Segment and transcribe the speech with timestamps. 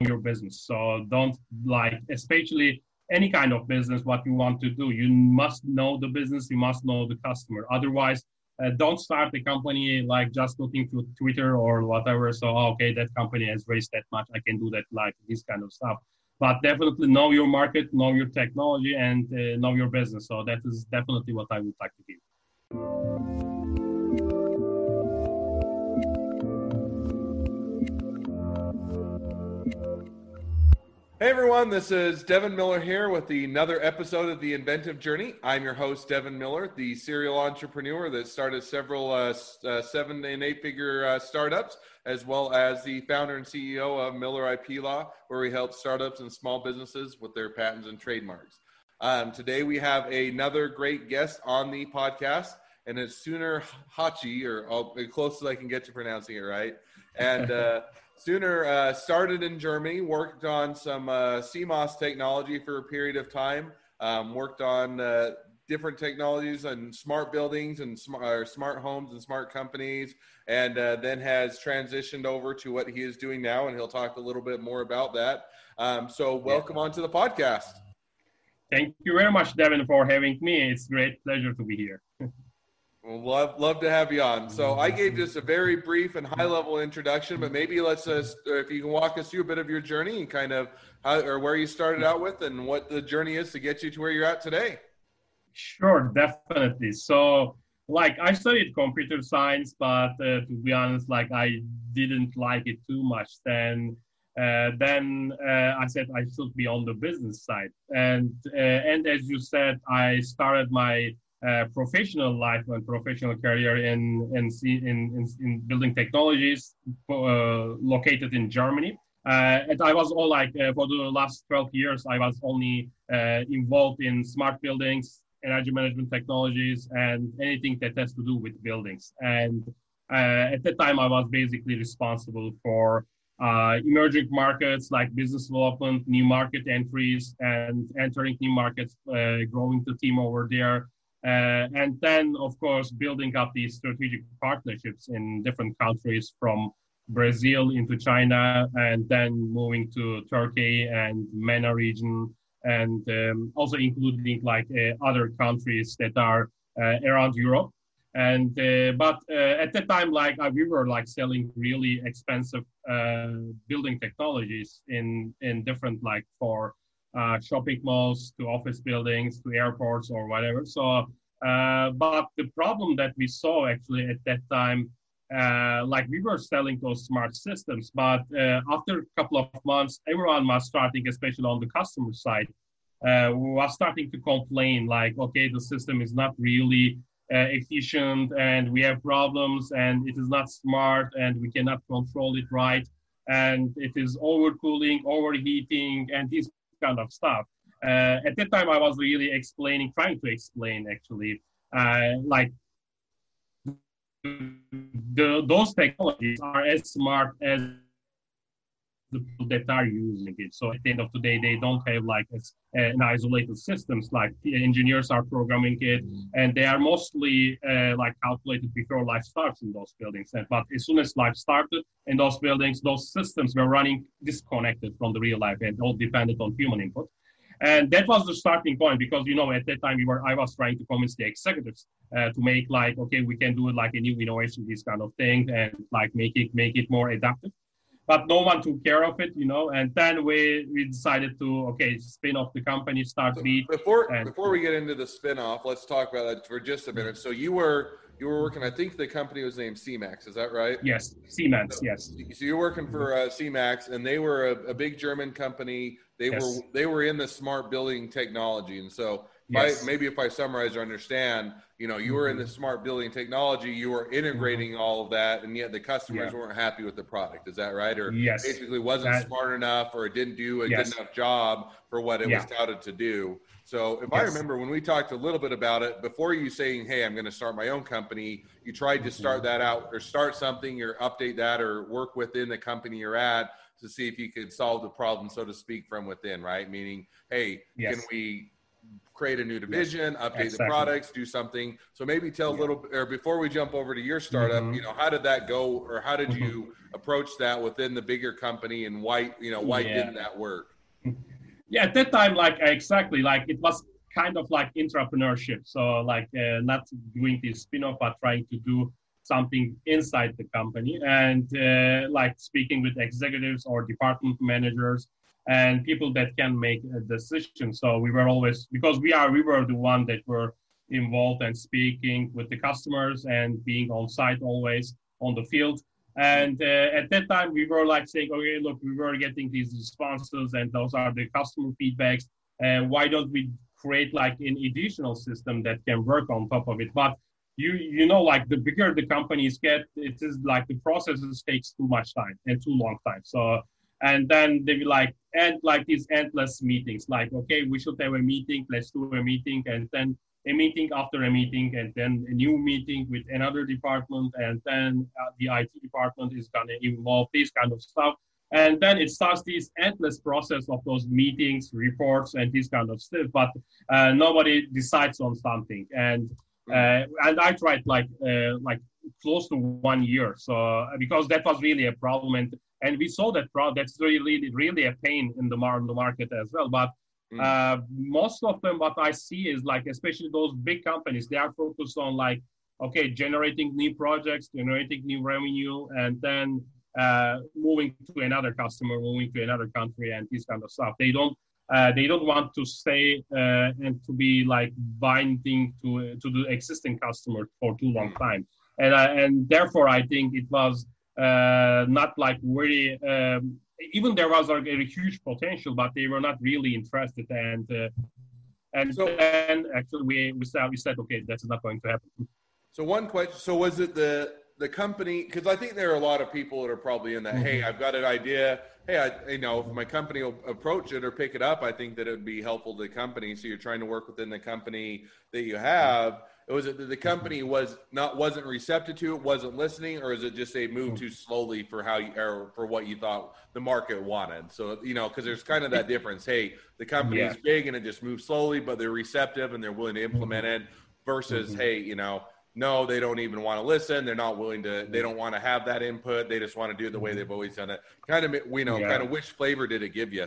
[0.00, 0.62] your business.
[0.64, 4.90] So don't like, especially any kind of business, what you want to do.
[4.90, 7.66] You must know the business, you must know the customer.
[7.70, 8.22] Otherwise,
[8.62, 12.32] uh, don't start a company like just looking through Twitter or whatever.
[12.32, 14.28] So, oh, okay, that company has raised that much.
[14.34, 15.96] I can do that, like this kind of stuff.
[16.40, 20.26] But definitely know your market, know your technology, and uh, know your business.
[20.26, 23.57] So, that is definitely what I would like to give.
[31.20, 35.34] Hey everyone, this is Devin Miller here with another episode of The Inventive Journey.
[35.42, 39.34] I'm your host, Devin Miller, the serial entrepreneur that started several uh,
[39.64, 44.14] uh, seven and eight figure uh, startups, as well as the founder and CEO of
[44.14, 48.60] Miller IP Law, where we help startups and small businesses with their patents and trademarks.
[49.00, 52.52] Um, today we have another great guest on the podcast,
[52.86, 56.42] and it's Soner Haci, or I'll, as close as I can get to pronouncing it
[56.42, 56.76] right.
[57.16, 57.80] And uh,
[58.18, 63.32] Soner uh, started in Germany, worked on some uh, CMOS technology for a period of
[63.32, 65.32] time, um, worked on uh,
[65.68, 70.14] different technologies and smart buildings and smart, smart homes and smart companies,
[70.48, 74.16] and uh, then has transitioned over to what he is doing now, and he'll talk
[74.16, 75.46] a little bit more about that.
[75.78, 76.82] Um, so, welcome yeah.
[76.82, 77.72] on to the podcast.
[78.72, 80.70] Thank you very much, Devin, for having me.
[80.70, 82.02] It's a great pleasure to be here.
[83.08, 84.50] Well, love love to have you on.
[84.50, 88.22] So I gave just a very brief and high level introduction, but maybe let's uh,
[88.44, 90.68] if you can walk us through a bit of your journey and kind of
[91.02, 93.90] how or where you started out with and what the journey is to get you
[93.92, 94.78] to where you're at today.
[95.54, 96.92] Sure, definitely.
[96.92, 97.56] So
[97.88, 101.62] like I studied computer science, but uh, to be honest, like I
[101.94, 103.30] didn't like it too much.
[103.46, 103.96] Then
[104.38, 109.06] uh, then uh, I said I should be on the business side, and uh, and
[109.06, 111.14] as you said, I started my
[111.46, 116.74] uh, professional life and professional career in in in, in building technologies
[117.10, 118.98] uh, located in Germany.
[119.24, 122.90] Uh, and I was all like uh, for the last 12 years, I was only
[123.12, 128.60] uh, involved in smart buildings, energy management technologies, and anything that has to do with
[128.62, 129.12] buildings.
[129.20, 129.62] And
[130.10, 133.04] at that time, I was basically responsible for
[133.40, 140.18] emerging markets like business development, new market entries, and entering new markets, growing the team
[140.18, 140.88] over there,
[141.24, 146.72] and then, of course, building up these strategic partnerships in different countries from
[147.08, 152.34] Brazil into China, and then moving to Turkey and MENA region,
[152.64, 157.70] and um, also including like uh, other countries that are uh, around Europe.
[158.14, 162.64] And uh, but uh, at that time, like uh, we were like selling really expensive
[163.68, 166.74] building technologies in in different like for
[167.16, 170.64] uh, shopping malls to office buildings to airports or whatever.
[170.64, 171.06] So,
[171.46, 174.90] uh, but the problem that we saw actually at that time,
[175.34, 180.00] uh, like we were selling those smart systems, but uh, after a couple of months,
[180.08, 182.48] everyone was starting, especially on the customer side,
[183.06, 186.98] uh, was starting to complain like, okay, the system is not really
[187.32, 192.36] uh, efficient and we have problems and it is not smart and we cannot control
[192.36, 192.88] it right
[193.28, 196.50] and it is overcooling, overheating, and these
[196.82, 197.44] kind of stuff.
[197.84, 201.40] Uh, at that time, I was really explaining, trying to explain actually,
[201.76, 202.52] uh, like
[204.24, 207.60] the, those technologies are as smart as
[209.48, 210.54] that are using it.
[210.54, 212.40] So at the end of the day, they don't have like a,
[212.78, 214.10] an isolated systems.
[214.12, 216.04] Like engineers are programming it,
[216.34, 220.32] and they are mostly uh, like calculated before life starts in those buildings.
[220.50, 225.12] But as soon as life started in those buildings, those systems were running disconnected from
[225.12, 227.08] the real life and all dependent on human input.
[227.60, 230.34] And that was the starting point because you know at that time we were I
[230.34, 231.86] was trying to convince the executives
[232.16, 235.02] uh, to make like okay we can do it like a new innovation this kind
[235.02, 237.50] of thing and like make it make it more adaptive
[238.08, 239.68] but no one took care of it, you know.
[239.70, 243.68] And then we we decided to okay, spin off the company, start so Beat.
[243.68, 246.88] Before and, before we get into the spin off, let's talk about that for just
[246.88, 247.18] a minute.
[247.18, 248.64] So you were you were working.
[248.64, 250.26] I think the company was named CMAX.
[250.26, 250.78] Is that right?
[250.82, 251.74] Yes, CMAX.
[251.74, 252.12] So, yes.
[252.32, 255.98] So you're working for uh, CMAX, and they were a, a, big German company.
[256.18, 256.42] They yes.
[256.42, 259.82] were they were in the smart building technology, and so yes.
[259.82, 262.52] I, maybe if I summarize or understand, you know, you were in the mm-hmm.
[262.52, 264.80] smart building technology, you were integrating mm-hmm.
[264.80, 266.38] all of that, and yet the customers yeah.
[266.38, 267.48] weren't happy with the product.
[267.48, 267.98] Is that right?
[267.98, 268.44] Or yes.
[268.44, 270.90] basically wasn't that, smart enough, or it didn't do a yes.
[270.90, 272.38] good enough job for what it yeah.
[272.38, 273.40] was touted to do.
[273.64, 274.20] So if yes.
[274.20, 277.12] I remember when we talked a little bit about it before you saying, "Hey, I'm
[277.12, 279.46] going to start my own company," you tried to start mm-hmm.
[279.46, 283.50] that out or start something or update that or work within the company you're at
[283.80, 286.70] to see if you could solve the problem, so to speak, from within, right?
[286.70, 287.94] Meaning, hey, yes.
[287.94, 288.50] can we
[289.18, 290.48] create a new division, update exactly.
[290.50, 291.76] the products, do something.
[291.92, 292.58] So maybe tell yeah.
[292.58, 294.74] a little, or before we jump over to your startup, mm-hmm.
[294.74, 296.44] you know, how did that go, or how did mm-hmm.
[296.44, 299.94] you approach that within the bigger company, and why, you know, why yeah.
[299.94, 300.68] didn't that work?
[301.70, 303.84] Yeah, at that time, like exactly, like it was
[304.14, 305.60] kind of like entrepreneurship.
[305.64, 308.90] So like uh, not doing this spin-off, but trying to do
[309.22, 315.08] something inside the company and uh, like speaking with executives or department managers
[315.48, 317.72] and people that can make a decision.
[317.72, 320.54] So we were always because we are we were the one that were
[320.90, 325.80] involved and speaking with the customers and being on site always on the field.
[326.16, 329.72] And uh, at that time, we were like saying, okay, look, we were getting these
[329.72, 332.24] responses, and those are the customer feedbacks.
[332.62, 336.80] Uh, why don't we create like an additional system that can work on top of
[336.80, 336.92] it?
[336.92, 337.16] But
[337.56, 341.70] you you know, like the bigger the companies get, it is like the processes takes
[341.70, 343.22] too much time and too long time.
[343.24, 343.62] So
[344.02, 348.14] and then they will like end like these endless meetings like okay we should have
[348.14, 350.16] a meeting let's do a meeting and then
[350.46, 355.06] a meeting after a meeting and then a new meeting with another department and then
[355.20, 358.14] uh, the IT department is going to involve this kind of stuff.
[358.52, 363.02] And then it starts this endless process of those meetings reports and this kind of
[363.02, 363.50] stuff but
[363.92, 365.86] uh, nobody decides on something.
[365.94, 366.30] And
[366.70, 368.80] uh, and I tried like uh, like
[369.22, 370.34] close to one year.
[370.36, 374.50] So because that was really a problem and and we saw that pro- that's really
[374.52, 376.90] really a pain in the, mar- the market as well but
[377.32, 377.42] mm.
[377.42, 381.52] uh, most of them what i see is like especially those big companies they are
[381.52, 382.42] focused on like
[382.80, 386.62] okay generating new projects generating new revenue and then
[386.98, 391.12] uh, moving to another customer moving to another country and this kind of stuff they
[391.12, 391.36] don't
[391.72, 396.44] uh, they don't want to stay uh, and to be like binding to to the
[396.48, 398.18] existing customer for too long mm.
[398.18, 398.46] time
[398.78, 400.86] and and therefore i think it was
[401.18, 403.58] not like very um,
[403.92, 407.26] even there was like a huge potential, but they were not really interested.
[407.30, 407.88] And uh,
[408.74, 412.28] and so, then actually we we said we said okay, that's not going to happen.
[412.72, 413.38] So one question.
[413.38, 415.24] So was it the the company?
[415.24, 417.34] Because I think there are a lot of people that are probably in that.
[417.34, 417.44] Mm-hmm.
[417.44, 418.60] Hey, I've got an idea.
[418.86, 421.72] Hey, I you know if my company will approach it or pick it up, I
[421.72, 423.34] think that it would be helpful to the company.
[423.34, 426.96] So you're trying to work within the company that you have was it that the
[426.96, 430.98] company was not wasn't receptive to it, wasn't listening, or is it just they moved
[430.98, 434.50] too slowly for how you or for what you thought the market wanted?
[434.50, 436.24] So you know, because there's kind of that difference.
[436.24, 437.30] Hey, the company yeah.
[437.30, 440.46] is big and it just moves slowly, but they're receptive and they're willing to implement
[440.46, 440.62] it.
[441.04, 441.60] Versus, mm-hmm.
[441.60, 442.22] hey, you know,
[442.58, 444.04] no, they don't even want to listen.
[444.04, 444.86] They're not willing to.
[444.90, 446.28] They don't want to have that input.
[446.28, 447.80] They just want to do it the way they've always done it.
[448.08, 448.88] Kind of, we know, yeah.
[448.88, 450.26] kind of which flavor did it give you?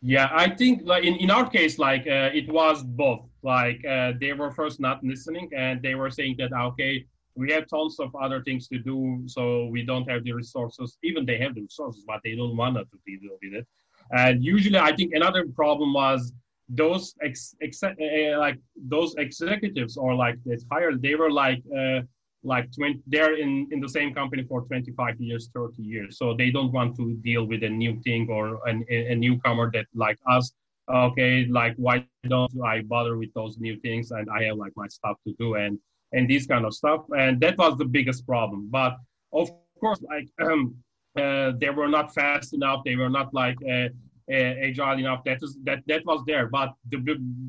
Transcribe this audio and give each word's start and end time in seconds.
Yeah, 0.00 0.28
I 0.32 0.50
think 0.50 0.82
like 0.84 1.02
in, 1.02 1.16
in 1.16 1.32
our 1.32 1.50
case, 1.50 1.76
like 1.76 2.02
uh, 2.02 2.30
it 2.32 2.48
was 2.50 2.84
both. 2.84 3.22
Like 3.42 3.84
uh, 3.84 4.12
they 4.20 4.32
were 4.34 4.52
first 4.52 4.78
not 4.78 5.02
listening, 5.02 5.50
and 5.56 5.82
they 5.82 5.96
were 5.96 6.10
saying 6.10 6.36
that 6.38 6.52
okay, 6.52 7.04
we 7.34 7.50
have 7.50 7.66
tons 7.66 7.98
of 7.98 8.14
other 8.14 8.40
things 8.44 8.68
to 8.68 8.78
do, 8.78 9.24
so 9.26 9.66
we 9.66 9.82
don't 9.84 10.08
have 10.08 10.22
the 10.22 10.32
resources. 10.32 10.96
Even 11.02 11.26
they 11.26 11.38
have 11.38 11.56
the 11.56 11.62
resources, 11.62 12.04
but 12.06 12.20
they 12.22 12.36
don't 12.36 12.56
want 12.56 12.76
to 12.76 12.84
deal 13.04 13.36
with 13.42 13.52
it. 13.52 13.66
And 14.12 14.44
usually, 14.44 14.78
I 14.78 14.94
think 14.94 15.12
another 15.12 15.44
problem 15.46 15.92
was 15.92 16.32
those 16.68 17.14
ex, 17.22 17.54
ex 17.62 17.82
uh, 17.82 17.92
like 18.38 18.58
those 18.76 19.14
executives 19.16 19.96
or 19.96 20.14
like 20.14 20.36
this 20.44 20.64
higher, 20.70 20.94
they 20.94 21.14
were 21.14 21.30
like. 21.30 21.62
Uh, 21.76 22.00
like 22.44 22.70
20 22.72 23.02
they're 23.06 23.36
in 23.36 23.68
in 23.72 23.80
the 23.80 23.88
same 23.88 24.14
company 24.14 24.44
for 24.44 24.62
25 24.62 25.20
years 25.20 25.50
30 25.54 25.82
years. 25.82 26.18
So 26.18 26.34
they 26.34 26.50
don't 26.50 26.72
want 26.72 26.96
to 26.96 27.14
deal 27.16 27.44
with 27.44 27.62
a 27.64 27.68
new 27.68 28.00
thing 28.02 28.28
or 28.30 28.60
an, 28.68 28.84
a, 28.88 29.14
newcomer 29.14 29.70
that 29.72 29.86
like 29.94 30.18
us 30.30 30.52
okay 30.88 31.46
like 31.46 31.74
why 31.76 32.06
don't 32.28 32.50
i 32.64 32.80
bother 32.82 33.18
with 33.18 33.32
those 33.34 33.58
new 33.58 33.76
things? 33.80 34.10
And 34.12 34.28
i 34.30 34.44
have 34.44 34.56
like 34.56 34.72
my 34.76 34.86
stuff 34.88 35.16
to 35.26 35.34
do 35.38 35.54
and 35.54 35.78
and 36.12 36.30
this 36.30 36.46
kind 36.46 36.64
of 36.64 36.72
stuff. 36.74 37.02
And 37.16 37.40
that 37.40 37.58
was 37.58 37.76
the 37.76 37.84
biggest 37.84 38.24
problem. 38.26 38.68
But 38.70 38.96
of 39.32 39.50
course 39.80 40.00
like 40.02 40.28
um, 40.40 40.76
uh, 41.18 41.52
they 41.60 41.70
were 41.70 41.88
not 41.88 42.14
fast 42.14 42.54
enough. 42.54 42.82
They 42.84 42.96
were 42.96 43.10
not 43.10 43.34
like 43.34 43.58
uh, 43.68 43.88
agile 44.30 44.98
enough 44.98 45.24
that 45.24 45.38
is 45.42 45.56
that 45.64 45.80
that 45.86 46.04
was 46.04 46.22
there. 46.26 46.46
But 46.48 46.74
the 46.90 46.98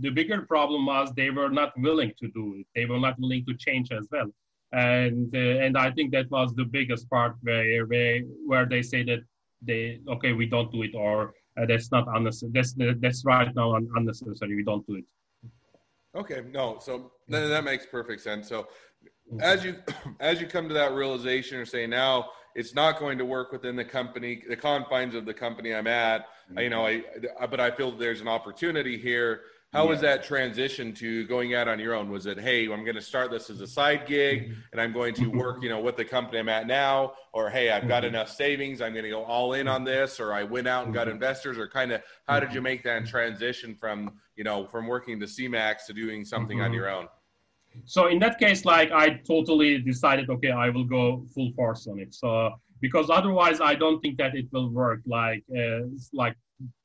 the 0.02 0.10
bigger 0.10 0.42
problem 0.44 0.86
was 0.86 1.12
they 1.16 1.30
were 1.30 1.50
not 1.50 1.72
willing 1.78 2.14
to 2.20 2.28
do 2.30 2.56
it. 2.60 2.68
They 2.76 2.86
were 2.86 3.00
not 3.00 3.20
willing 3.20 3.46
to 3.48 3.56
change 3.56 3.92
as 3.92 4.08
well. 4.12 4.30
And 4.72 5.36
uh, 5.36 5.64
and 5.66 5.78
I 5.78 5.92
think 5.92 6.12
that 6.12 6.30
was 6.32 6.54
the 6.56 6.66
biggest 6.66 7.10
part 7.10 7.36
where 7.42 7.86
where 7.86 8.22
where 8.46 8.66
they 8.66 8.82
say 8.82 9.04
that 9.04 9.22
they 9.62 10.00
okay 10.08 10.34
we 10.34 10.46
don't 10.46 10.72
do 10.72 10.84
it 10.84 10.96
or 10.96 11.34
uh, 11.60 11.66
that's 11.66 11.92
not 11.92 12.08
unnecessary 12.16 12.52
that's 12.54 12.74
that's 13.02 13.26
right 13.26 13.54
now 13.56 13.76
unnecessary. 13.96 14.56
We 14.56 14.64
don't 14.64 14.86
do 14.88 14.96
it. 14.96 15.06
Okay, 16.16 16.42
no, 16.52 16.80
so 16.82 17.12
that, 17.28 17.48
that 17.48 17.64
makes 17.64 17.86
perfect 17.86 18.22
sense. 18.22 18.50
So 18.50 18.68
as 19.40 19.64
you 19.64 19.76
as 20.20 20.42
you 20.42 20.48
come 20.48 20.68
to 20.68 20.74
that 20.74 20.94
realization 20.94 21.58
or 21.58 21.66
say 21.66 21.86
now 21.86 22.30
it's 22.56 22.74
not 22.74 23.00
going 23.00 23.18
to 23.18 23.26
work 23.26 23.52
within 23.52 23.76
the 23.76 23.86
company 23.86 24.44
the 24.48 24.56
confines 24.56 25.16
of 25.16 25.26
the 25.26 25.34
company 25.34 25.74
i'm 25.74 25.88
at 25.88 26.26
you 26.58 26.70
know 26.70 26.86
i 26.86 27.02
but 27.50 27.60
i 27.60 27.70
feel 27.70 27.92
there's 27.92 28.22
an 28.22 28.28
opportunity 28.28 28.98
here 28.98 29.42
how 29.72 29.84
yeah. 29.84 29.90
was 29.90 30.02
that 30.02 30.24
transition 30.24 30.94
to 30.96 31.28
going 31.28 31.54
out 31.54 31.68
on 31.68 31.80
your 31.80 31.94
own? 31.94 32.10
Was 32.10 32.26
it, 32.26 32.40
hey, 32.40 32.64
I'm 32.64 32.84
going 32.84 32.96
to 32.96 33.02
start 33.02 33.30
this 33.30 33.52
as 33.52 33.62
a 33.62 33.68
side 33.68 34.08
gig 34.08 34.46
mm-hmm. 34.46 34.62
and 34.72 34.82
I'm 34.82 34.92
going 34.92 35.14
to 35.16 35.28
work, 35.28 35.62
you 35.62 35.70
know, 35.70 35.80
with 35.80 35.96
the 35.96 36.06
company 36.06 36.40
I'm 36.40 36.50
at 36.50 36.66
now, 36.66 37.14
or 37.34 37.52
hey, 37.52 37.70
I've 37.70 37.88
got 37.88 38.02
mm-hmm. 38.04 38.16
enough 38.16 38.32
savings, 38.32 38.82
I'm 38.82 38.94
going 38.94 39.04
to 39.04 39.12
go 39.12 39.24
all 39.24 39.54
in 39.54 39.68
on 39.68 39.84
this, 39.84 40.20
or 40.20 40.34
I 40.34 40.44
went 40.44 40.68
out 40.68 40.86
and 40.86 40.94
got 40.94 41.06
mm-hmm. 41.06 41.16
investors, 41.16 41.60
or 41.60 41.68
kind 41.68 41.92
of 41.92 42.02
how 42.28 42.40
did 42.40 42.52
you 42.52 42.62
make 42.62 42.84
that 42.84 43.06
transition 43.06 43.76
from, 43.76 44.14
you 44.36 44.44
know, 44.44 44.66
from 44.66 44.88
working 44.88 45.20
the 45.20 45.28
CMAX 45.28 45.86
to 45.86 45.94
doing 45.94 46.26
something 46.26 46.58
mm-hmm. 46.58 46.66
on 46.66 46.74
your 46.74 46.90
own? 46.90 47.08
So 47.86 48.08
in 48.08 48.18
that 48.20 48.40
case, 48.40 48.66
like 48.66 48.92
I 48.92 49.22
totally 49.28 49.78
decided, 49.78 50.32
okay, 50.32 50.50
I 50.50 50.70
will 50.70 50.84
go 50.84 51.24
full 51.36 51.52
force 51.52 51.86
on 51.86 52.00
it. 52.00 52.16
So 52.16 52.56
because 52.82 53.10
otherwise, 53.10 53.62
I 53.62 53.76
don't 53.76 54.00
think 54.02 54.18
that 54.18 54.36
it 54.36 54.48
will 54.52 54.70
work. 54.70 55.02
Like, 55.06 55.44
uh, 55.56 55.82
like 56.14 56.36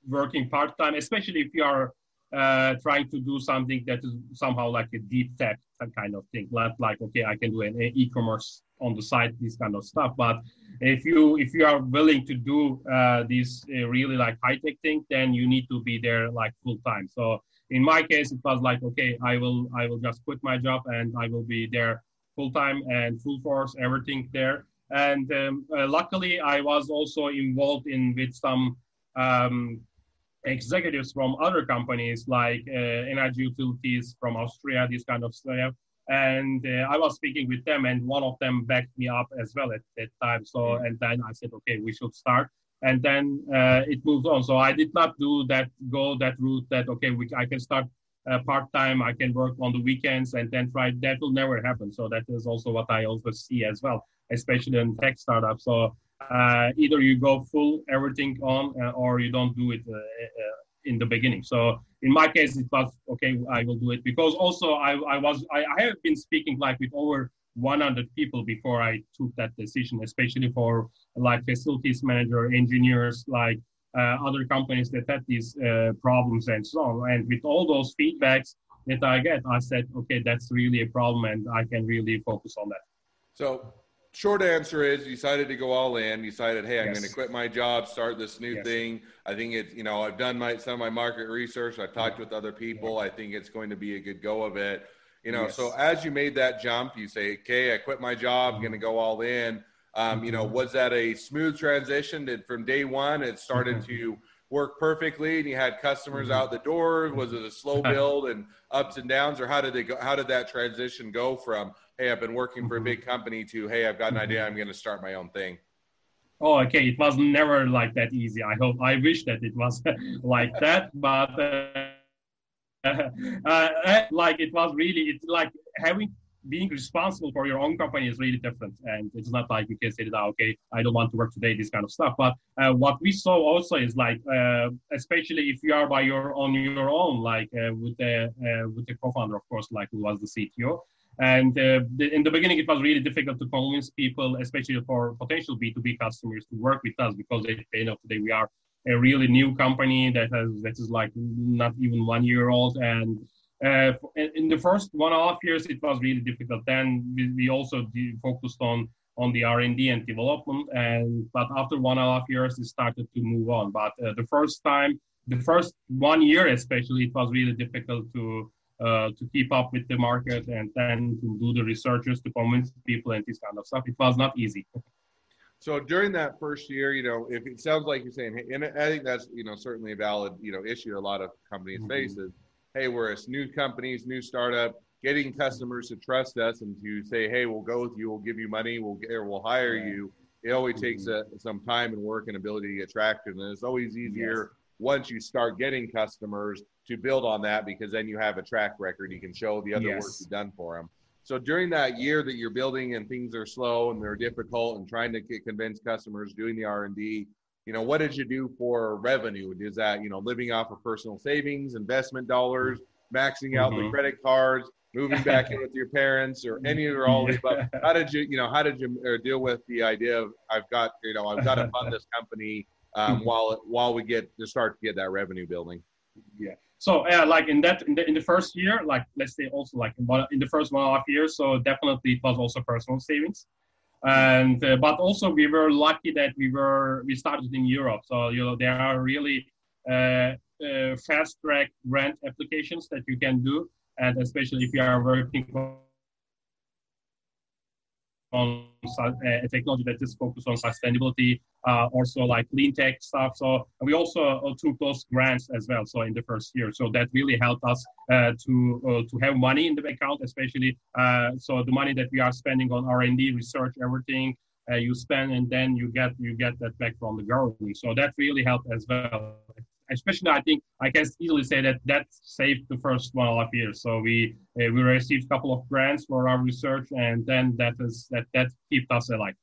working 0.09 0.49
part 0.49 0.77
time, 0.79 0.95
especially 0.95 1.41
if 1.41 1.55
you 1.55 1.65
are 1.65 1.93
uh, 2.35 2.75
trying 2.83 3.09
to 3.11 3.21
do 3.21 3.39
something 3.39 3.85
that 3.87 4.01
is 4.03 4.15
somehow 4.33 4.69
like 4.69 4.89
a 4.95 4.99
deep 4.99 5.37
tech 5.39 5.59
kind 5.97 6.15
of 6.15 6.25
thing. 6.33 6.49
Not 6.51 6.73
like 6.79 7.01
okay, 7.01 7.25
I 7.25 7.37
can 7.37 7.51
do 7.53 7.63
an 7.63 7.81
e-commerce 7.81 8.63
on 8.81 8.95
the 8.95 9.03
side, 9.03 9.37
this 9.41 9.57
kind 9.57 9.77
of 9.77 9.85
stuff. 9.85 10.15
But 10.17 10.41
if 10.81 11.05
you 11.05 11.37
if 11.39 11.55
you 11.55 11.65
are 11.67 11.81
willing 11.83 12.27
to 12.27 12.35
do 12.35 12.83
uh, 12.91 13.25
this 13.29 13.65
uh, 13.75 13.87
really 13.87 14.17
like 14.17 14.39
high 14.43 14.57
tech 14.57 14.75
thing, 14.83 15.05
then 15.11 15.33
you 15.33 15.47
need 15.47 15.67
to 15.71 15.83
be 15.83 15.99
there 15.99 16.31
like 16.31 16.53
full 16.63 16.79
time. 16.87 17.09
So 17.13 17.43
in 17.71 17.83
my 17.83 18.03
case, 18.03 18.33
it 18.33 18.41
was 18.45 18.61
like 18.61 18.83
okay, 18.83 19.17
I 19.23 19.37
will 19.37 19.69
I 19.77 19.87
will 19.87 19.99
just 19.99 20.25
quit 20.25 20.39
my 20.43 20.59
job 20.59 20.83
and 20.87 21.15
I 21.19 21.29
will 21.29 21.45
be 21.45 21.69
there 21.71 22.03
full 22.35 22.51
time 22.51 22.83
and 22.91 23.21
full 23.23 23.41
force, 23.41 23.75
everything 23.81 24.29
there. 24.33 24.67
And 24.95 25.31
um, 25.33 25.67
uh, 25.77 25.89
luckily, 25.89 26.39
I 26.39 26.61
was 26.61 26.89
also 26.89 27.27
involved 27.29 27.87
in 27.89 28.15
with 28.17 28.33
some 28.33 28.77
um, 29.17 29.81
executives 30.45 31.13
from 31.13 31.37
other 31.43 31.67
companies 31.67 32.27
like 32.29 32.63
uh, 32.69 33.03
energy 33.15 33.43
utilities 33.43 34.17
from 34.21 34.37
Austria, 34.37 34.87
this 34.89 35.05
kind 35.05 35.25
of 35.25 35.35
stuff. 35.35 35.75
And 36.09 36.65
uh, 36.65 36.87
I 36.95 36.97
was 36.97 37.17
speaking 37.17 37.49
with 37.49 37.65
them, 37.65 37.87
and 37.87 38.07
one 38.07 38.23
of 38.23 38.37
them 38.41 38.65
backed 38.65 38.97
me 38.97 39.09
up 39.09 39.29
as 39.41 39.53
well 39.57 39.73
at 39.73 39.81
that 39.97 40.11
time. 40.23 40.45
So, 40.45 40.75
and 40.75 40.99
then 41.01 41.23
I 41.29 41.33
said, 41.33 41.51
okay, 41.53 41.79
we 41.81 41.93
should 41.93 42.15
start. 42.15 42.49
And 42.83 43.03
then 43.03 43.43
uh, 43.53 43.83
it 43.89 44.01
moved 44.05 44.27
on. 44.27 44.43
So 44.45 44.59
I 44.59 44.73
did 44.73 44.93
not 44.95 45.19
do 45.19 45.45
that, 45.49 45.71
go 45.91 46.17
that 46.19 46.39
route 46.39 46.67
that, 46.71 46.89
okay, 46.89 47.11
we, 47.11 47.29
I 47.37 47.47
can 47.47 47.59
start 47.59 47.87
uh, 48.31 48.39
part 48.47 48.73
time, 48.73 49.03
I 49.03 49.13
can 49.13 49.33
work 49.33 49.55
on 49.61 49.73
the 49.73 49.83
weekends 49.83 50.35
and 50.35 50.51
then 50.51 50.71
try. 50.71 50.93
That 51.01 51.21
will 51.21 51.33
never 51.33 51.63
happen. 51.63 51.93
So 51.93 52.09
that 52.09 52.25
is 52.29 52.47
also 52.47 52.71
what 52.71 52.91
I 52.91 53.07
also 53.07 53.31
see 53.31 53.65
as 53.65 53.83
well, 53.83 54.07
especially 54.33 54.79
in 54.79 54.97
tech 54.97 55.19
startups. 55.19 55.65
So 55.65 55.97
uh, 56.31 56.71
either 56.77 57.01
you 57.01 57.19
go 57.19 57.45
full 57.45 57.83
everything 57.91 58.39
on 58.43 58.75
uh, 58.83 58.91
or 58.91 59.21
you 59.21 59.31
don't 59.31 59.57
do 59.57 59.73
it 59.73 59.83
uh, 59.89 59.97
uh, 59.97 60.57
in 60.85 60.99
the 60.99 61.07
beginning. 61.07 61.43
So 61.43 61.81
in 62.03 62.13
my 62.13 62.29
case, 62.29 62.57
it 62.57 62.67
was 62.71 62.93
okay. 63.11 63.39
I 63.51 63.65
will 63.65 63.77
do 63.77 63.91
it 63.93 64.05
because 64.05 64.35
also 64.35 64.75
I, 64.75 64.93
I 65.15 65.19
was 65.19 65.45
I, 65.53 65.65
I 65.79 65.83
have 65.83 66.03
been 66.03 66.17
speaking 66.17 66.59
like 66.59 66.79
with 66.81 66.91
over 66.95 67.31
100 67.57 68.13
people 68.15 68.45
before 68.45 68.83
I 68.83 69.03
took 69.17 69.35
that 69.37 69.57
decision, 69.57 70.01
especially 70.03 70.51
for 70.53 70.89
like 71.17 71.45
facilities 71.45 72.03
manager, 72.03 72.53
engineers, 72.53 73.25
like 73.29 73.61
uh, 73.97 74.17
other 74.27 74.45
companies 74.45 74.91
that 74.91 75.05
had 75.09 75.25
these 75.29 75.57
uh, 75.59 75.93
problems 76.03 76.49
and 76.49 76.67
so 76.67 76.81
on. 76.81 77.11
And 77.13 77.29
with 77.29 77.41
all 77.45 77.67
those 77.67 77.95
feedbacks 78.01 78.57
that 78.87 79.05
I 79.05 79.21
get, 79.21 79.43
I 79.49 79.61
said, 79.61 79.89
okay, 79.97 80.21
that's 80.25 80.51
really 80.51 80.83
a 80.83 80.87
problem, 80.87 81.25
and 81.25 81.47
I 81.55 81.65
can 81.65 81.87
really 81.87 82.19
focus 82.27 82.57
on 82.59 82.69
that. 82.71 82.81
So 83.35 83.73
short 84.15 84.43
answer 84.43 84.85
is 84.85 85.05
you 85.05 85.17
decided 85.17 85.49
to 85.49 85.57
go 85.57 85.73
all 85.73 85.97
in 85.97 86.23
you 86.23 86.31
decided 86.31 86.65
hey 86.65 86.79
i'm 86.79 86.87
yes. 86.87 86.99
going 86.99 87.09
to 87.09 87.13
quit 87.13 87.33
my 87.33 87.49
job 87.49 87.89
start 87.89 88.17
this 88.17 88.39
new 88.39 88.55
yes. 88.55 88.65
thing 88.65 89.01
i 89.27 89.35
think 89.35 89.53
it's 89.53 89.75
you 89.75 89.83
know 89.83 90.03
i've 90.03 90.17
done 90.17 90.39
my 90.39 90.57
some 90.57 90.75
of 90.75 90.79
my 90.79 90.89
market 90.89 91.29
research 91.29 91.81
i've 91.81 91.93
talked 91.93 92.21
with 92.21 92.33
other 92.33 92.53
people 92.53 92.99
i 92.99 93.09
think 93.09 93.35
it's 93.35 93.49
going 93.49 93.69
to 93.69 93.75
be 93.75 93.97
a 93.97 94.01
good 94.01 94.23
go 94.23 94.45
of 94.45 94.57
it 94.57 94.87
you 95.25 95.33
know 95.33 95.43
yes. 95.43 95.57
so 95.57 95.73
as 95.77 96.05
you 96.05 96.13
made 96.13 96.33
that 96.33 96.63
jump 96.63 96.97
you 96.97 97.09
say 97.09 97.35
okay 97.35 97.75
i 97.75 97.79
quit 97.79 98.01
my 98.01 98.15
job 98.15 98.55
i'm 98.55 98.61
going 98.61 98.73
to 98.73 98.79
go 98.79 98.99
all 98.99 99.21
in 99.21 99.63
um, 99.97 100.23
you 100.23 100.31
know 100.31 100.45
mm-hmm. 100.45 100.55
was 100.55 100.73
that 100.73 100.93
a 100.93 101.15
smooth 101.15 101.59
transition 101.59 102.25
did 102.25 102.47
from 102.47 102.65
day 102.65 102.85
one 102.85 103.21
it 103.21 103.41
started 103.41 103.79
mm-hmm. 103.79 103.87
to 103.87 104.19
work 104.55 104.79
perfectly 104.79 105.39
and 105.39 105.49
you 105.49 105.57
had 105.57 105.81
customers 105.81 106.29
mm-hmm. 106.29 106.43
out 106.43 106.51
the 106.51 106.59
door 106.59 107.13
was 107.15 107.33
it 107.33 107.43
a 107.43 107.51
slow 107.51 107.83
build 107.95 108.29
and 108.31 108.47
ups 108.71 108.97
and 108.97 109.09
downs 109.09 109.41
or 109.41 109.47
how 109.47 109.61
did 109.61 109.75
it 109.77 109.85
go 109.85 109.97
how 110.01 110.15
did 110.15 110.29
that 110.29 110.49
transition 110.49 111.11
go 111.11 111.37
from 111.37 111.73
hey, 111.99 112.11
I've 112.11 112.21
been 112.21 112.35
working 112.35 112.69
for 112.69 112.77
a 112.77 112.81
big 112.81 113.05
company 113.05 113.45
to, 113.45 113.69
hey, 113.69 113.87
I've 113.87 113.99
got 113.99 114.13
an 114.13 114.19
idea, 114.19 114.45
I'm 114.45 114.57
going 114.57 114.69
to 114.69 114.75
start 114.75 115.03
my 115.03 115.15
own 115.15 115.29
thing? 115.31 115.59
Oh, 116.41 116.59
okay. 116.61 116.89
It 116.89 116.99
was 116.99 117.17
never 117.17 117.67
like 117.67 117.95
that 117.95 118.13
easy. 118.13 118.43
I 118.43 118.55
hope, 118.61 118.77
I 118.83 118.97
wish 118.97 119.25
that 119.25 119.43
it 119.43 119.55
was 119.57 119.83
like 120.23 120.53
that, 120.61 120.91
but 121.01 121.31
uh, 122.85 123.09
uh, 123.45 124.03
like 124.11 124.41
it 124.41 124.53
was 124.53 124.75
really, 124.75 125.03
it's 125.03 125.25
like 125.27 125.51
having 125.77 126.13
being 126.49 126.69
responsible 126.69 127.33
for 127.33 127.47
your 127.47 127.59
own 127.59 127.77
company 127.79 128.09
is 128.09 128.19
really 128.19 128.39
different. 128.39 128.75
And 128.85 129.11
it's 129.15 129.31
not 129.31 129.49
like 129.51 129.69
you 129.69 129.77
can 129.79 129.93
say 129.93 130.05
that, 130.09 130.23
okay, 130.31 130.57
I 130.73 130.83
don't 130.83 130.95
want 130.95 131.11
to 131.13 131.17
work 131.17 131.33
today, 131.33 131.57
this 131.57 131.71
kind 131.71 131.85
of 131.85 131.91
stuff. 131.91 132.15
But 132.19 132.35
uh, 132.59 132.73
what 132.73 133.01
we 133.01 133.13
saw 133.13 133.37
also 133.37 133.77
is 133.77 133.97
like, 133.97 134.21
uh, 134.33 134.71
especially 134.93 135.49
if 135.51 135.63
you 135.63 135.75
are 135.75 135.87
by 135.87 136.03
your 136.03 136.35
on 136.35 136.55
your 136.55 136.91
own, 136.91 137.21
like 137.21 137.49
uh, 137.55 137.75
with 137.75 137.97
the 137.97 138.33
uh, 138.49 138.69
with 138.75 138.87
the 138.87 138.95
co-founder, 139.03 139.37
of 139.37 139.43
course, 139.49 139.69
like 139.71 139.89
who 139.93 140.03
was 140.03 140.19
the 140.21 140.31
CTO. 140.35 140.81
And 141.21 141.57
uh, 141.59 141.81
the, 141.97 142.13
in 142.13 142.25
the 142.25 142.31
beginning, 142.31 142.59
it 142.59 142.67
was 142.67 142.83
really 142.83 143.01
difficult 143.01 143.39
to 143.39 143.47
convince 143.47 143.91
people, 143.91 144.37
especially 144.37 144.81
for 144.81 145.15
potential 145.15 145.57
B2B 145.57 145.99
customers, 146.01 146.45
to 146.51 146.57
work 146.57 146.81
with 146.83 146.95
us 146.99 147.15
because 147.15 147.47
at 147.47 147.59
the 147.73 147.81
end 147.81 147.89
of 147.89 147.99
the 148.03 148.17
day, 148.17 148.21
we 148.21 148.33
are 148.33 148.51
a 148.87 148.97
really 148.99 149.29
new 149.29 149.55
company 149.55 150.11
that 150.11 150.33
has 150.33 150.61
that 150.63 150.73
is 150.73 150.91
like 150.91 151.11
not 151.15 151.73
even 151.81 152.05
one 152.05 152.25
year 152.25 152.51
old. 152.51 152.77
And 152.79 153.19
uh, 153.65 153.93
in 154.17 154.49
the 154.49 154.59
first 154.59 154.91
one 154.93 155.13
and 155.13 155.21
a 155.21 155.29
half 155.29 155.39
years, 155.43 155.67
it 155.67 155.83
was 155.83 155.99
really 156.03 156.21
difficult. 156.21 156.63
Then 156.67 157.13
we, 157.17 157.33
we 157.33 157.49
also 157.49 157.87
focused 158.23 158.61
on 158.61 158.89
on 159.17 159.33
the 159.33 159.45
R&D 159.45 159.91
and 159.91 160.05
development. 160.07 160.69
And 160.75 161.31
but 161.33 161.47
after 161.57 161.79
one 161.79 161.99
and 161.99 162.07
a 162.07 162.13
half 162.19 162.29
years, 162.29 162.59
it 162.59 162.65
started 162.65 163.07
to 163.15 163.23
move 163.23 163.49
on. 163.49 163.71
But 163.71 163.93
uh, 164.05 164.13
the 164.17 164.27
first 164.29 164.63
time, 164.65 165.01
the 165.29 165.41
first 165.41 165.73
one 165.89 166.21
year 166.21 166.49
especially, 166.49 167.05
it 167.05 167.15
was 167.15 167.31
really 167.31 167.53
difficult 167.53 168.13
to 168.15 168.51
uh, 168.81 169.09
to 169.19 169.29
keep 169.33 169.53
up 169.53 169.73
with 169.73 169.87
the 169.89 169.97
market 169.97 170.49
and 170.49 170.69
then 170.75 171.17
to 171.21 171.39
do 171.39 171.53
the 171.53 171.63
researchers 171.63 172.21
to 172.23 172.31
convince 172.33 172.73
people 172.87 173.13
and 173.13 173.25
this 173.27 173.39
kind 173.39 173.57
of 173.57 173.67
stuff. 173.67 173.85
It 173.87 173.95
was 173.99 174.17
not 174.17 174.37
easy. 174.37 174.67
So 175.61 175.81
during 175.81 176.13
that 176.13 176.39
first 176.39 176.69
year, 176.69 176.93
you 176.93 177.05
know, 177.05 177.27
if 177.31 177.47
it 177.47 177.61
sounds 177.61 177.87
like 177.87 178.03
you're 178.03 178.13
saying, 178.13 178.49
and 178.53 178.65
I 178.65 178.89
think 178.91 179.05
that's 179.05 179.29
you 179.33 179.45
know 179.45 179.55
certainly 179.55 179.93
a 179.93 179.97
valid 179.97 180.35
you 180.41 180.53
know 180.53 180.65
issue 180.67 180.99
a 180.99 181.01
lot 181.01 181.21
of 181.23 181.31
companies 181.51 181.81
mm-hmm. 181.81 181.89
face 181.89 182.17
is, 182.19 182.33
hey, 182.75 182.89
we're 182.89 183.13
a 183.13 183.17
new 183.29 183.47
companies, 183.47 184.05
new 184.05 184.21
startup, 184.21 184.83
getting 185.03 185.33
customers 185.33 185.89
to 185.89 185.97
trust 185.97 186.39
us 186.39 186.61
and 186.61 186.77
to 186.83 187.05
say, 187.05 187.29
hey, 187.29 187.47
we'll 187.47 187.63
go 187.63 187.83
with 187.83 187.93
you, 187.97 188.11
we'll 188.11 188.19
give 188.19 188.39
you 188.39 188.49
money, 188.49 188.81
we'll 188.81 188.95
get, 188.95 189.13
or 189.13 189.25
we'll 189.25 189.43
hire 189.43 189.77
you. 189.77 190.13
It 190.43 190.51
always 190.51 190.75
mm-hmm. 190.77 190.85
takes 190.85 191.07
a, 191.07 191.25
some 191.39 191.61
time 191.61 191.93
and 191.93 192.03
work 192.03 192.25
and 192.27 192.37
ability 192.37 192.69
to 192.69 192.75
get 192.75 192.91
traction, 192.91 193.39
and 193.39 193.53
it's 193.53 193.63
always 193.63 193.97
easier 193.97 194.51
yes. 194.51 194.61
once 194.79 195.09
you 195.09 195.21
start 195.21 195.57
getting 195.59 195.89
customers 195.89 196.63
to 196.89 196.97
build 196.97 197.25
on 197.25 197.41
that 197.43 197.65
because 197.65 197.93
then 197.93 198.09
you 198.09 198.19
have 198.19 198.39
a 198.39 198.43
track 198.43 198.75
record. 198.79 199.13
You 199.13 199.21
can 199.21 199.33
show 199.33 199.63
the 199.63 199.73
other 199.73 199.87
yes. 199.87 200.03
work 200.03 200.13
you've 200.21 200.31
done 200.31 200.53
for 200.57 200.77
them. 200.77 200.91
So 201.23 201.39
during 201.39 201.71
that 201.71 201.99
year 201.99 202.23
that 202.23 202.35
you're 202.35 202.51
building 202.51 202.97
and 202.97 203.09
things 203.09 203.35
are 203.35 203.47
slow 203.47 203.91
and 203.93 204.03
they're 204.03 204.17
difficult 204.17 204.79
and 204.79 204.87
trying 204.87 205.13
to 205.15 205.21
get, 205.21 205.45
convince 205.45 205.81
customers 205.81 206.35
doing 206.35 206.57
the 206.57 206.65
R 206.65 206.85
and 206.85 206.95
D, 206.95 207.29
you 207.67 207.73
know, 207.73 207.83
what 207.83 207.99
did 207.99 208.17
you 208.17 208.25
do 208.25 208.51
for 208.59 208.97
revenue? 208.97 209.55
Is 209.59 209.77
that 209.77 210.03
you 210.03 210.11
know 210.11 210.19
living 210.19 210.53
off 210.53 210.71
of 210.71 210.83
personal 210.83 211.19
savings, 211.19 211.75
investment 211.75 212.29
dollars, 212.29 212.81
maxing 213.15 213.59
out 213.59 213.73
mm-hmm. 213.73 213.85
the 213.85 213.91
credit 213.91 214.23
cards, 214.23 214.71
moving 214.95 215.23
back 215.23 215.51
in 215.51 215.61
with 215.61 215.73
your 215.75 215.89
parents, 215.89 216.45
or 216.45 216.61
any 216.65 216.87
or 216.87 217.07
all 217.07 217.29
of 217.29 217.39
But 217.43 217.71
how 217.83 217.93
did 217.93 218.13
you 218.13 218.23
you 218.23 218.37
know 218.37 218.51
how 218.51 218.63
did 218.63 218.81
you 218.81 219.03
uh, 219.07 219.23
deal 219.23 219.39
with 219.39 219.61
the 219.69 219.83
idea 219.83 220.21
of 220.21 220.33
I've 220.51 220.69
got 220.71 220.93
you 221.03 221.15
know 221.15 221.27
I've 221.29 221.45
got 221.45 221.57
to 221.57 221.69
fund 221.69 221.93
this 221.93 222.07
company 222.15 222.67
um, 222.97 223.21
while 223.25 223.63
while 223.67 223.95
we 223.95 224.05
get 224.05 224.31
to 224.39 224.47
start 224.47 224.79
to 224.81 224.87
get 224.87 224.97
that 224.97 225.11
revenue 225.11 225.47
building? 225.47 225.83
Yeah. 226.39 226.55
So 226.79 227.09
uh, 227.09 227.25
like 227.27 227.49
in 227.49 227.63
that 227.63 227.83
in 227.89 227.95
the, 227.95 228.07
in 228.07 228.13
the 228.13 228.21
first 228.21 228.55
year, 228.55 228.81
like 228.85 229.07
let's 229.17 229.35
say 229.37 229.49
also 229.49 229.79
like 229.79 229.95
in, 229.97 230.07
in 230.33 230.39
the 230.39 230.47
first 230.49 230.71
one 230.71 230.83
and 230.83 230.91
a 230.91 230.99
half 230.99 231.05
years, 231.09 231.35
so 231.35 231.59
definitely 231.59 232.13
it 232.13 232.21
was 232.23 232.37
also 232.37 232.61
personal 232.61 233.01
savings. 233.01 233.47
And 234.05 234.63
uh, 234.63 234.77
but 234.77 234.99
also 234.99 235.31
we 235.31 235.47
were 235.47 235.71
lucky 235.71 236.13
that 236.13 236.35
we 236.37 236.51
were 236.51 237.05
we 237.07 237.15
started 237.15 237.55
in 237.55 237.65
Europe, 237.65 238.03
so 238.05 238.29
you 238.29 238.45
know 238.45 238.57
there 238.57 238.79
are 238.79 239.01
really 239.01 239.47
uh, 239.91 240.33
uh 240.63 240.97
fast 241.07 241.39
track 241.41 241.73
grant 241.89 242.19
applications 242.27 242.87
that 242.89 243.03
you 243.09 243.17
can 243.19 243.43
do, 243.43 243.71
and 243.99 244.21
especially 244.21 244.65
if 244.65 244.75
you 244.75 244.83
are 244.83 245.03
working 245.03 245.47
on 248.35 248.67
uh, 248.99 249.49
technology 249.51 249.85
that 249.85 249.97
is 250.01 250.15
focused 250.15 250.49
on 250.49 250.57
sustainability, 250.57 251.41
uh, 251.67 251.87
also 251.93 252.21
like 252.25 252.49
clean 252.51 252.75
tech 252.75 253.03
stuff. 253.03 253.33
So 253.37 253.67
we 253.81 253.95
also 253.95 254.23
uh, 254.23 254.55
took 254.59 254.79
those 254.79 255.05
grants 255.13 255.49
as 255.57 255.67
well. 255.69 255.87
So 255.87 256.03
in 256.03 256.13
the 256.13 256.23
first 256.23 256.53
year, 256.55 256.71
so 256.73 256.91
that 256.93 257.09
really 257.13 257.39
helped 257.41 257.65
us 257.65 257.85
uh, 258.13 258.33
to 258.47 258.55
uh, 258.89 259.03
to 259.11 259.19
have 259.23 259.37
money 259.37 259.67
in 259.67 259.75
the 259.75 259.85
account, 259.87 260.21
especially 260.23 260.77
uh, 260.99 261.31
so 261.39 261.63
the 261.63 261.73
money 261.73 261.95
that 261.95 262.09
we 262.13 262.21
are 262.21 262.33
spending 262.33 262.71
on 262.73 262.85
R 262.85 263.03
and 263.03 263.17
D, 263.17 263.33
research, 263.33 263.75
everything. 263.83 264.37
you 264.89 264.95
spend 264.95 265.29
and 265.37 265.47
then 265.55 265.69
you 265.81 265.87
get 265.99 266.11
you 266.25 266.33
get 266.45 266.55
that 266.63 266.75
back 266.83 266.95
from 267.01 267.13
the 267.19 267.27
government. 267.33 267.77
So 267.83 267.89
that 268.01 268.11
really 268.25 268.43
helped 268.51 268.67
as 268.77 268.83
well 268.89 269.37
especially 269.91 270.31
I 270.31 270.41
think 270.43 270.63
I 270.81 270.91
can 270.91 271.07
easily 271.21 271.45
say 271.45 271.61
that 271.63 271.81
that 271.87 272.07
saved 272.11 272.69
the 272.69 272.79
first 272.79 273.15
one 273.15 273.29
and 273.29 273.39
a 273.39 273.45
half 273.45 273.51
years. 273.53 273.83
So 273.83 274.01
we 274.01 274.37
uh, 274.61 274.73
we 274.73 274.83
received 274.83 275.25
a 275.25 275.29
couple 275.29 275.53
of 275.53 275.69
grants 275.69 276.05
for 276.07 276.29
our 276.29 276.39
research, 276.39 276.89
and 276.97 277.25
then 277.27 277.55
that 277.59 277.75
is 277.81 278.07
that 278.11 278.27
that 278.35 278.49
kept 278.73 278.91
us 278.91 279.11
alive. 279.11 279.35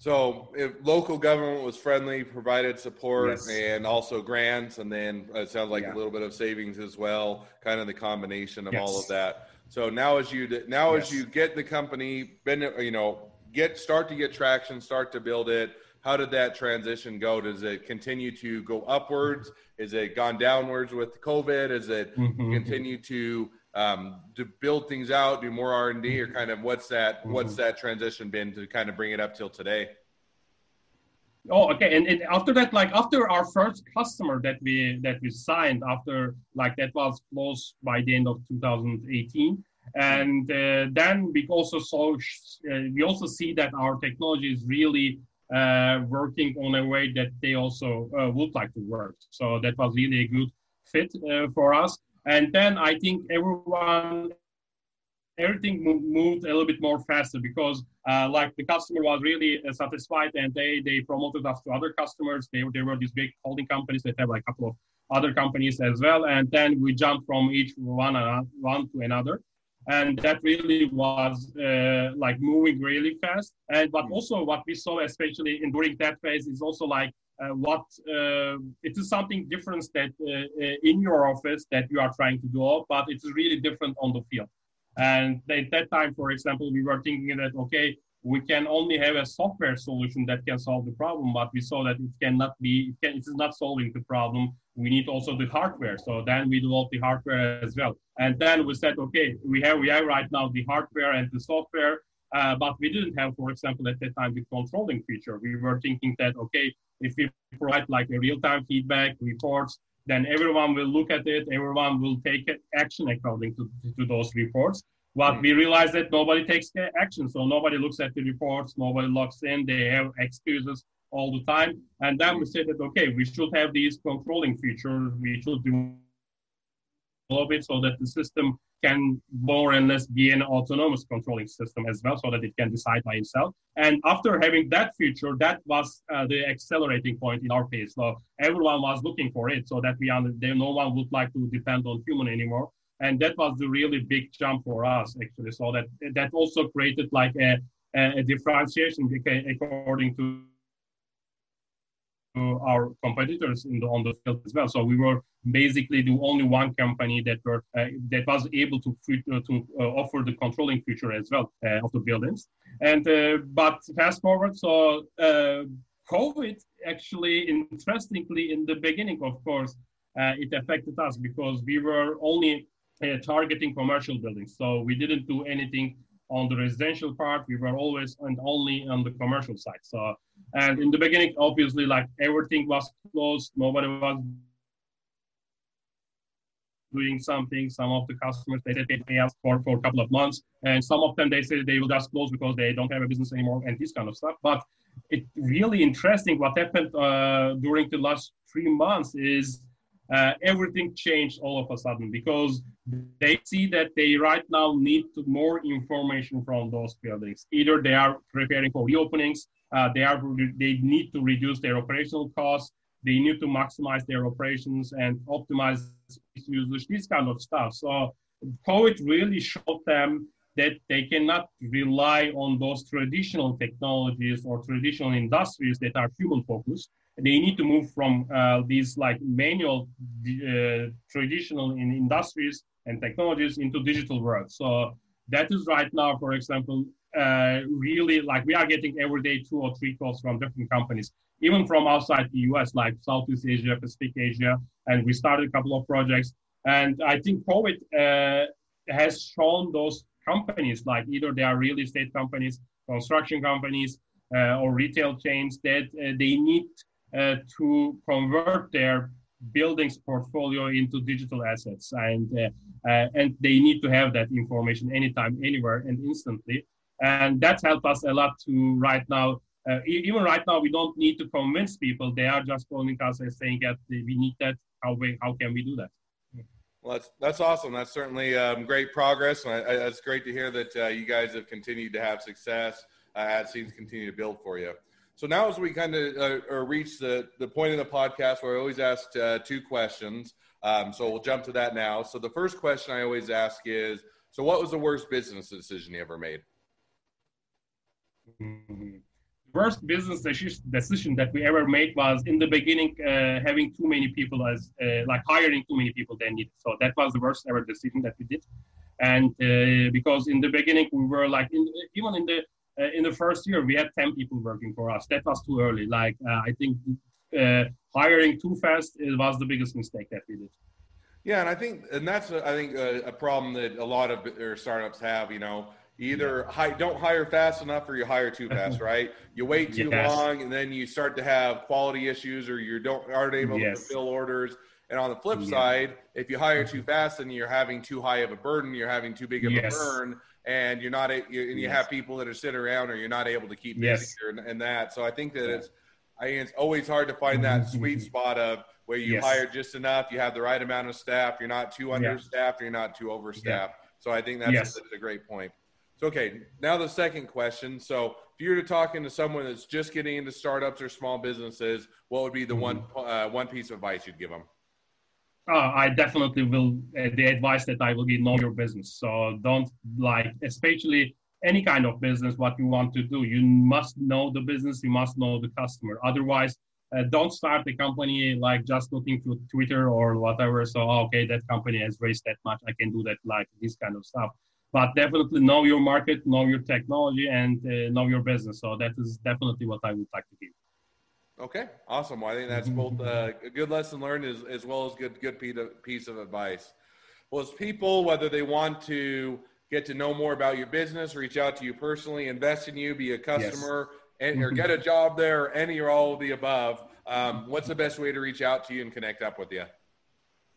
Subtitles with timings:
[0.00, 3.48] So if local government was friendly, provided support yes.
[3.48, 5.92] and also grants, and then it sounds like yeah.
[5.92, 8.82] a little bit of savings as well, kind of the combination of yes.
[8.82, 9.50] all of that.
[9.68, 11.08] So now as you now yes.
[11.08, 13.18] as you get the company, been you know
[13.52, 17.40] get start to get traction, start to build it how did that transition go?
[17.40, 19.50] Does it continue to go upwards?
[19.78, 21.70] Is it gone downwards with COVID?
[21.70, 22.52] Is it mm-hmm.
[22.52, 26.62] continue to um, to build things out, do more R and D, or kind of
[26.62, 27.32] what's that mm-hmm.
[27.32, 29.90] what's that transition been to kind of bring it up till today?
[31.50, 31.96] Oh, okay.
[31.96, 36.34] And, and, after that, like after our first customer that we that we signed, after
[36.54, 39.64] like that was close by the end of 2018,
[39.94, 45.20] and uh, then we also saw uh, we also see that our technology is really
[45.54, 49.16] uh, working on a way that they also uh, would like to work.
[49.30, 50.50] So that was really a good
[50.84, 51.98] fit uh, for us.
[52.26, 54.32] And then I think everyone,
[55.38, 59.72] everything moved a little bit more faster because uh, like the customer was really uh,
[59.72, 62.48] satisfied and they, they promoted us to other customers.
[62.52, 64.76] They, they were these big holding companies that have like a couple of
[65.10, 66.26] other companies as well.
[66.26, 69.40] And then we jumped from each one, uh, one to another
[69.88, 73.52] and that really was uh, like moving really fast.
[73.70, 77.48] And but also what we saw, especially in during that phase, is also like uh,
[77.48, 82.12] what uh, it is something different that uh, uh, in your office that you are
[82.14, 84.48] trying to do, but it's really different on the field.
[84.98, 89.16] And at that time, for example, we were thinking that okay, we can only have
[89.16, 92.90] a software solution that can solve the problem, but we saw that it cannot be,
[92.90, 94.52] it, can, it is not solving the problem.
[94.74, 95.98] We need also the hardware.
[95.98, 97.96] So then we developed the hardware as well.
[98.18, 101.40] And then we said, okay, we have, we have right now the hardware and the
[101.40, 102.00] software,
[102.34, 105.38] uh, but we didn't have, for example, at that time, the controlling feature.
[105.38, 110.74] We were thinking that, okay, if we provide like a real-time feedback, reports, then everyone
[110.74, 114.82] will look at it, everyone will take action according to, to those reports.
[115.14, 115.42] But mm.
[115.42, 117.28] we realized that nobody takes action.
[117.28, 121.80] So nobody looks at the reports, nobody logs in, they have excuses all the time.
[122.00, 125.12] And then we said that, okay, we should have these controlling features.
[125.20, 131.04] We should develop it so that the system can more and less be an autonomous
[131.04, 133.52] controlling system as well, so that it can decide by itself.
[133.76, 137.94] And after having that feature, that was uh, the accelerating point in our case.
[137.94, 141.48] So everyone was looking for it, so that we under, no one would like to
[141.48, 145.72] depend on human anymore and that was the really big jump for us actually so
[145.72, 147.58] that that also created like a,
[147.94, 149.08] a, differentiation
[149.48, 150.42] according to
[152.36, 154.68] our competitors the, on the field as well.
[154.68, 158.96] So we were basically the only one company that were uh, that was able to
[159.32, 162.48] uh, to uh, offer the controlling feature as well uh, of the buildings.
[162.80, 165.04] And uh, but fast forward, so
[166.10, 169.76] COVID actually, interestingly, in the beginning, of course,
[170.16, 172.66] it affected us because we were only
[173.24, 174.56] targeting commercial buildings.
[174.56, 175.96] So we didn't do anything
[176.30, 177.44] on the residential part.
[177.48, 179.80] We were always and only on the commercial side.
[179.82, 180.14] So,
[180.54, 183.52] and in the beginning, obviously, like everything was closed.
[183.56, 184.22] Nobody was
[186.92, 187.70] doing something.
[187.70, 190.42] Some of the customers they said they pay us for, for a couple of months,
[190.64, 193.08] and some of them they said they will just close because they don't have a
[193.08, 194.34] business anymore and this kind of stuff.
[194.42, 194.62] But
[195.10, 199.62] it really interesting what happened uh, during the last three months is
[200.12, 202.62] uh, everything changed all of a sudden because
[203.20, 207.46] they see that they right now need more information from those buildings.
[207.52, 209.40] Either they are preparing for reopenings,
[209.72, 210.20] uh, they are
[210.56, 212.72] they need to reduce their operational costs,
[213.04, 215.90] they need to maximize their operations and optimize
[216.34, 217.74] usage, this kind of stuff.
[217.74, 218.14] So
[218.66, 225.78] COVID really showed them that they cannot rely on those traditional technologies or traditional industries
[225.78, 229.88] that are human focused they need to move from uh, these like manual
[230.26, 234.50] uh, traditional in industries and technologies into digital world.
[234.50, 234.96] So
[235.28, 236.84] that is right now for example
[237.18, 241.12] uh, really like we are getting every day two or three calls from different companies
[241.40, 245.76] even from outside the us like southeast asia pacific asia and we started a couple
[245.78, 246.32] of projects.
[246.66, 248.46] And i think covid uh,
[249.00, 253.98] has shown those companies like either they are real estate companies construction companies
[254.34, 256.66] uh, or retail chains that uh, they need
[257.16, 259.10] uh, to convert their
[259.52, 261.92] buildings portfolio into digital assets.
[261.92, 262.50] And uh,
[262.88, 266.64] uh, and they need to have that information anytime anywhere and instantly.
[267.02, 270.96] And that's helped us a lot to right now uh, even right now we don't
[270.96, 272.14] need to convince people.
[272.14, 274.54] They are just calling us and saying that we need that.
[274.82, 275.90] How we how can we do that?
[276.82, 277.72] Well that's that's awesome.
[277.72, 279.44] That's certainly um, great progress.
[279.44, 282.22] And I, I, it's great to hear that uh, you guys have continued to have
[282.22, 282.82] success
[283.14, 284.72] uh, as teams continue to build for you
[285.18, 286.16] so now, as we kind of
[286.48, 290.34] uh, reach the, the point in the podcast where I always ask uh, two questions.
[290.62, 292.04] Um, so we'll jump to that now.
[292.04, 295.94] So the first question I always ask is So, what was the worst business decision
[295.94, 296.42] you ever made?
[298.40, 298.98] Mm-hmm.
[299.52, 304.06] Worst business decision that we ever made was in the beginning uh, having too many
[304.18, 306.52] people as uh, like hiring too many people than needed.
[306.58, 308.44] So that was the worst ever decision that we did.
[309.00, 312.44] And uh, because in the beginning we were like in, even in the
[312.80, 315.60] uh, in the first year we had 10 people working for us that was too
[315.60, 316.76] early like uh, i think
[317.38, 317.64] uh,
[317.94, 320.48] hiring too fast it was the biggest mistake that we did
[321.24, 324.26] yeah and i think and that's i think a, a problem that a lot of
[324.58, 328.80] startups have you know either hi, don't hire fast enough or you hire too fast
[328.92, 330.08] right you wait too yes.
[330.10, 333.80] long and then you start to have quality issues or you don't aren't able yes.
[333.80, 334.56] to fulfill orders
[334.90, 335.50] and on the flip yeah.
[335.50, 338.88] side if you hire too fast then you're having too high of a burden you're
[338.88, 339.74] having too big of yes.
[339.74, 341.72] a burn and you're not, you, and you Yes.
[341.76, 344.14] have people that are sitting around or you're not able to keep busy Yes.
[344.24, 344.94] or, and that.
[344.94, 345.56] So I think that Yeah.
[345.56, 345.68] it's,
[346.18, 349.24] I think it's always hard to find that sweet spot of where you Yes.
[349.24, 352.64] hire just enough, you have the right amount of staff, you're not too understaffed, or
[352.64, 353.74] you're not too overstaffed.
[353.98, 354.74] So I think that's, Yes.
[354.74, 355.52] that's a great point.
[355.96, 357.78] So, okay, now the second question.
[357.78, 361.18] So, if you were to talking to someone that's just getting into startups or small
[361.18, 362.98] businesses, what would be the one Mm-hmm.
[362.98, 364.44] uh, one piece of advice you'd give them?
[365.50, 366.78] Uh, I definitely will.
[366.98, 368.96] Uh, the advice that I will give: know your business.
[369.00, 373.22] So don't like, especially any kind of business, what you want to do.
[373.22, 374.82] You must know the business.
[374.82, 375.98] You must know the customer.
[376.04, 376.56] Otherwise,
[376.94, 380.66] uh, don't start a company like just looking through Twitter or whatever.
[380.66, 382.60] So oh, okay, that company has raised that much.
[382.68, 383.16] I can do that.
[383.24, 384.30] Like this kind of stuff.
[384.72, 388.60] But definitely know your market, know your technology, and uh, know your business.
[388.60, 390.52] So that is definitely what I would like to give.
[391.40, 392.20] Okay, awesome.
[392.20, 395.20] Well, I think that's both uh, a good lesson learned as, as well as good
[395.20, 395.38] good
[395.82, 396.72] piece of, advice.
[397.30, 399.38] Well, as people, whether they want to
[399.70, 402.94] get to know more about your business, reach out to you personally, invest in you,
[402.94, 406.32] be a customer, and, or get a job there, or any or all of the
[406.32, 409.52] above, um, what's the best way to reach out to you and connect up with
[409.52, 409.64] you?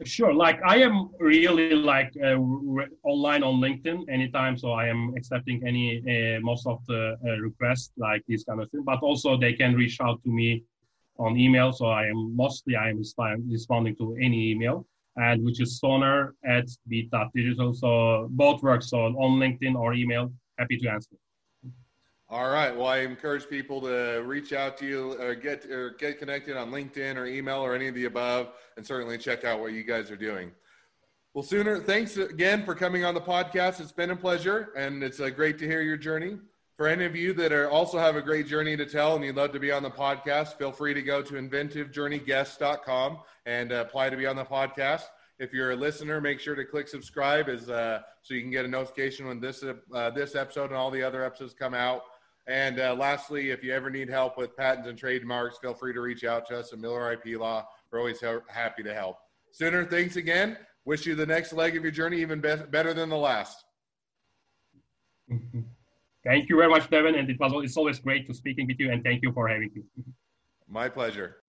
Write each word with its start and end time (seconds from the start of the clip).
Sure. 0.03 0.33
Like 0.33 0.59
I 0.65 0.77
am 0.77 1.11
really 1.19 1.75
like 1.75 2.11
uh, 2.23 2.37
re- 2.39 2.87
online 3.03 3.43
on 3.43 3.61
LinkedIn 3.61 4.09
anytime, 4.09 4.57
so 4.57 4.71
I 4.71 4.87
am 4.87 5.13
accepting 5.15 5.61
any 5.65 5.99
uh, 5.99 6.39
most 6.41 6.65
of 6.65 6.83
the 6.87 7.17
uh, 7.23 7.37
requests 7.37 7.91
like 7.97 8.23
this 8.27 8.43
kind 8.43 8.61
of 8.61 8.71
thing. 8.71 8.81
But 8.83 8.99
also 9.03 9.37
they 9.37 9.53
can 9.53 9.75
reach 9.75 10.01
out 10.01 10.23
to 10.23 10.29
me 10.29 10.63
on 11.17 11.37
email. 11.37 11.71
So 11.71 11.85
I 11.87 12.05
am 12.07 12.35
mostly 12.35 12.75
I 12.75 12.89
am 12.89 12.99
resp- 12.99 13.43
responding 13.49 13.95
to 13.97 14.17
any 14.21 14.51
email, 14.51 14.85
and 15.15 15.43
which 15.43 15.61
is 15.61 15.79
soner 15.79 16.31
at 16.45 16.65
beat.digital. 16.87 17.73
So 17.73 18.27
both 18.31 18.63
work. 18.63 18.83
So 18.83 18.97
on 18.97 19.39
LinkedIn 19.39 19.75
or 19.75 19.93
email, 19.93 20.31
happy 20.57 20.77
to 20.77 20.89
answer. 20.89 21.15
All 22.29 22.49
right. 22.49 22.73
Well, 22.73 22.87
I 22.87 22.99
encourage 22.99 23.49
people 23.49 23.81
to 23.81 24.23
reach 24.25 24.53
out 24.53 24.77
to 24.77 24.85
you 24.85 25.21
or 25.21 25.35
get 25.35 25.65
or 25.65 25.91
get 25.91 26.17
connected 26.17 26.55
on 26.55 26.71
LinkedIn 26.71 27.17
or 27.17 27.25
email 27.25 27.59
or 27.59 27.75
any 27.75 27.87
of 27.87 27.95
the 27.95 28.05
above, 28.05 28.53
and 28.77 28.85
certainly 28.85 29.17
check 29.17 29.43
out 29.43 29.59
what 29.59 29.73
you 29.73 29.83
guys 29.83 30.09
are 30.09 30.15
doing. 30.15 30.51
Well, 31.33 31.43
Soner, 31.43 31.85
thanks 31.85 32.17
again 32.17 32.65
for 32.65 32.75
coming 32.75 33.05
on 33.05 33.13
the 33.13 33.21
podcast. 33.21 33.79
It's 33.79 33.91
been 33.91 34.11
a 34.11 34.15
pleasure, 34.15 34.69
and 34.77 35.03
it's 35.03 35.19
uh, 35.19 35.29
great 35.29 35.57
to 35.59 35.65
hear 35.65 35.81
your 35.81 35.97
journey. 35.97 36.37
For 36.81 36.87
any 36.87 37.05
of 37.05 37.15
you 37.15 37.33
that 37.33 37.51
are 37.53 37.69
also 37.69 37.99
have 37.99 38.15
a 38.15 38.23
great 38.23 38.47
journey 38.47 38.75
to 38.75 38.87
tell 38.87 39.15
and 39.15 39.23
you'd 39.23 39.35
love 39.35 39.51
to 39.51 39.59
be 39.59 39.71
on 39.71 39.83
the 39.83 39.91
podcast, 39.91 40.57
feel 40.57 40.71
free 40.71 40.95
to 40.95 41.03
go 41.03 41.21
to 41.21 41.33
inventivejourneyguests.com 41.35 43.19
and 43.45 43.71
uh, 43.71 43.75
apply 43.87 44.09
to 44.09 44.17
be 44.17 44.25
on 44.25 44.35
the 44.35 44.43
podcast. 44.43 45.03
If 45.37 45.53
you're 45.53 45.73
a 45.73 45.75
listener, 45.75 46.19
make 46.19 46.39
sure 46.39 46.55
to 46.55 46.65
click 46.65 46.87
subscribe 46.87 47.49
as 47.49 47.69
uh, 47.69 48.01
so 48.23 48.33
you 48.33 48.41
can 48.41 48.49
get 48.49 48.65
a 48.65 48.67
notification 48.67 49.27
when 49.27 49.39
this 49.39 49.63
uh, 49.63 50.09
this 50.09 50.33
episode 50.33 50.71
and 50.71 50.73
all 50.73 50.89
the 50.89 51.03
other 51.03 51.23
episodes 51.23 51.53
come 51.53 51.75
out. 51.75 52.01
And 52.47 52.79
uh, 52.79 52.95
lastly, 52.95 53.51
if 53.51 53.63
you 53.63 53.73
ever 53.73 53.91
need 53.91 54.09
help 54.09 54.35
with 54.35 54.57
patents 54.57 54.87
and 54.89 54.97
trademarks, 54.97 55.59
feel 55.59 55.75
free 55.75 55.93
to 55.93 56.01
reach 56.01 56.23
out 56.23 56.47
to 56.47 56.57
us 56.57 56.73
at 56.73 56.79
Miller 56.79 57.13
IP 57.13 57.39
Law. 57.39 57.63
We're 57.91 57.99
always 57.99 58.19
he- 58.19 58.37
happy 58.47 58.81
to 58.81 58.93
help. 58.95 59.17
Soner, 59.53 59.87
thanks 59.87 60.15
again. 60.15 60.57
Wish 60.85 61.05
you 61.05 61.13
the 61.13 61.27
next 61.27 61.53
leg 61.53 61.77
of 61.77 61.83
your 61.83 61.91
journey 61.91 62.21
even 62.21 62.41
be- 62.41 62.55
better 62.71 62.95
than 62.95 63.09
the 63.09 63.17
last. 63.17 63.65
Thank 66.23 66.49
you 66.49 66.57
very 66.57 66.69
much, 66.69 66.89
Devin, 66.89 67.15
and 67.15 67.29
it 67.29 67.39
was 67.39 67.51
it's 67.63 67.77
always 67.77 67.99
great 67.99 68.27
to 68.27 68.33
speaking 68.33 68.67
with 68.67 68.79
you, 68.79 68.91
and 68.91 69.03
thank 69.03 69.23
you 69.23 69.31
for 69.33 69.47
having 69.47 69.71
me. 69.75 69.81
My 70.67 70.87
pleasure. 70.87 71.43